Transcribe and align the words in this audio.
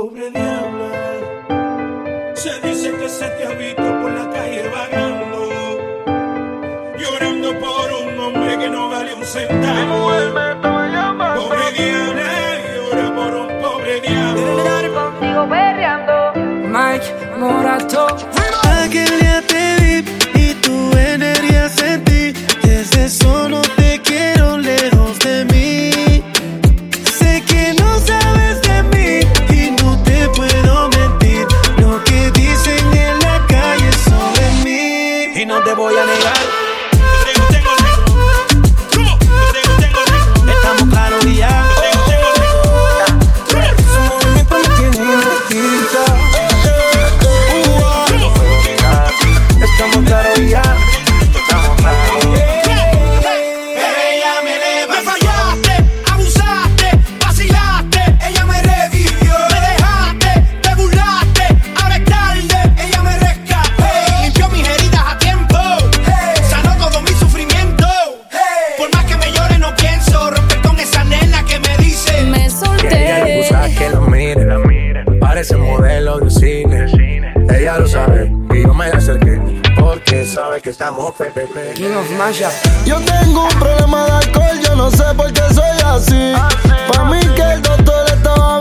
Pobre 0.00 0.30
diabla, 0.30 0.92
se 2.34 2.48
dice 2.66 2.90
que 2.90 3.06
se 3.06 3.28
te 3.36 3.44
ha 3.44 3.50
visto 3.50 3.82
por 4.00 4.10
la 4.10 4.30
calle 4.30 4.66
vagando, 4.70 5.40
llorando 6.96 7.48
por 7.60 7.92
un 8.02 8.18
hombre 8.18 8.58
que 8.60 8.70
no 8.70 8.88
vale 8.88 9.12
un 9.12 9.22
centavo. 9.22 10.10
Pobre 11.36 11.72
diabla, 11.76 12.32
llora 12.74 13.14
por 13.14 13.34
un 13.42 13.48
pobre 13.60 14.00
diablo. 14.00 14.64
contigo 14.94 15.46
perreando. 15.50 16.32
Mike 16.74 17.08
Morato. 17.36 18.06
Aquel 18.82 19.20
día 19.20 19.42
te 19.46 19.76
vi 19.82 19.96
y 20.32 20.54
tu 20.62 20.96
energía 20.96 21.68
sentí. 21.68 22.32
Desde 22.62 23.04
eso 23.04 23.50
voy 35.80 35.96
a 35.96 36.04
negar. 36.04 36.49
Parece 75.40 75.56
modelo 75.56 76.18
de 76.18 76.30
cine. 76.30 77.32
Ella 77.48 77.78
lo 77.78 77.88
sabe 77.88 78.30
y 78.52 78.62
yo 78.62 78.74
me 78.74 78.88
acerqué. 78.88 79.40
Porque 79.74 80.26
sabe 80.26 80.60
que 80.60 80.68
estamos 80.68 81.14
PPP. 81.14 81.72
King 81.76 81.96
of 81.96 82.10
Masha. 82.18 82.50
Yo 82.84 83.00
tengo 83.00 83.44
un 83.44 83.58
problema 83.58 84.04
de 84.04 84.10
alcohol, 84.10 84.60
yo 84.62 84.76
no 84.76 84.90
sé 84.90 85.04
por 85.16 85.32
qué 85.32 85.40
soy 85.54 85.80
así. 85.82 86.34
Pa' 86.92 87.04
mí 87.04 87.20
que 87.34 87.52
el 87.54 87.62
doctor 87.62 88.04
estaba 88.08 88.59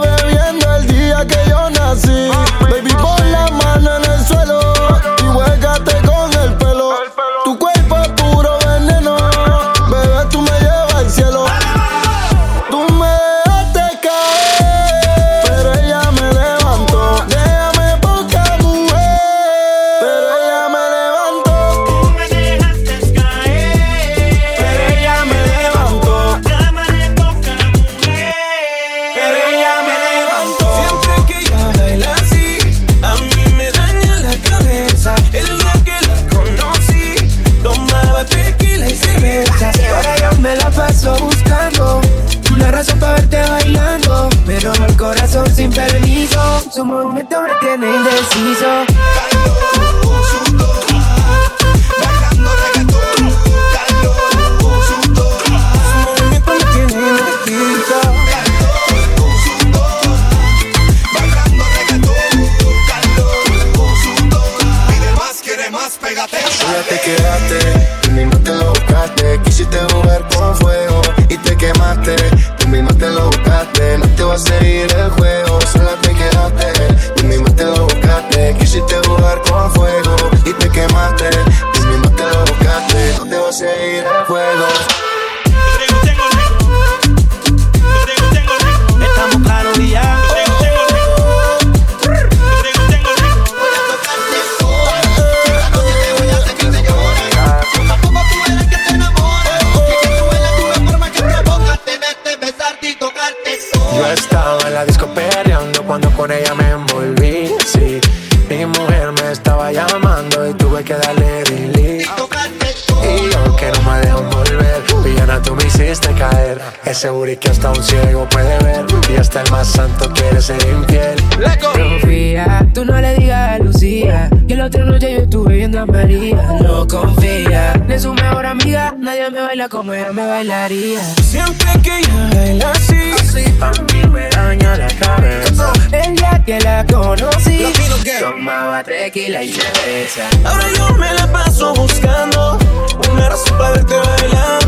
buscando 41.49 42.01
una 42.53 42.71
razón 42.71 42.99
para 42.99 43.13
verte 43.13 43.41
bailando. 43.49 44.29
Pero 44.45 44.73
el 44.73 44.97
corazón 44.97 45.49
sin 45.55 45.71
permiso, 45.71 46.63
su 46.73 46.85
movimiento 46.85 47.41
me 47.41 47.49
tiene 47.59 47.95
indeciso. 47.95 48.85
Te 66.89 66.99
quedaste, 67.01 68.29
tú 68.31 68.39
te 68.39 68.55
lo 68.55 68.69
buscaste. 68.69 69.39
Quisiste 69.43 69.77
jugar 69.91 70.27
con 70.29 70.55
fuego 70.55 71.01
te 71.43 71.55
quemaste. 71.57 72.15
Tú 72.57 72.67
misma 72.67 72.93
te 72.93 73.09
lo 73.09 73.25
buscaste, 73.27 73.88
ella 106.31 106.53
me 106.55 106.69
envolví. 106.69 107.51
Sí, 107.65 107.99
mi 108.49 108.65
mujer 108.65 109.11
me 109.21 109.31
estaba 109.31 109.71
llamando 109.71 110.49
y 110.49 110.53
tuve 110.53 110.83
que 110.83 110.93
darle 110.95 111.43
delete. 111.43 112.05
Y 113.01 113.31
yo 113.31 113.55
que 113.55 113.71
no 113.71 113.91
me 113.91 113.99
dejo 114.01 114.21
volver, 114.23 114.83
villana 115.03 115.41
tú 115.41 115.55
me 115.55 115.65
hiciste 115.65 116.13
caer. 116.13 116.61
Ese 116.85 117.09
booty 117.09 117.37
que 117.37 117.49
hasta 117.49 117.69
un 117.69 117.83
ciego 117.83 118.27
puede 118.29 118.57
ver 118.63 118.85
y 119.09 119.15
hasta 119.15 119.41
el 119.41 119.51
más 119.51 119.67
santo 119.67 120.11
quiere 120.13 120.41
ser 120.41 120.61
infiel. 120.67 121.17
Confía, 121.73 122.67
baila 129.59 129.69
como 129.69 129.93
ella 129.93 130.13
me 130.13 130.25
bailaría. 130.25 131.01
Siempre 131.21 131.67
que 131.83 131.99
ella 131.99 132.29
baila 132.33 132.71
así, 132.71 133.43
A 133.59 133.71
mí 133.91 134.07
me 134.07 134.29
daña 134.29 134.77
la 134.77 134.87
cabeza. 134.87 135.73
El 135.91 136.15
día 136.15 136.41
que 136.45 136.59
la 136.61 136.85
conocí, 136.85 137.65
tomaba 138.19 138.83
tequila 138.83 139.43
y 139.43 139.53
cerveza. 139.53 140.29
ahora 140.45 140.65
yo 140.77 140.95
me 140.95 141.13
la 141.13 141.29
paso 141.31 141.73
buscando 141.73 142.57
una 143.11 143.29
razón 143.29 143.57
para 143.57 143.71
verte 143.71 143.95
bailando. 143.95 144.58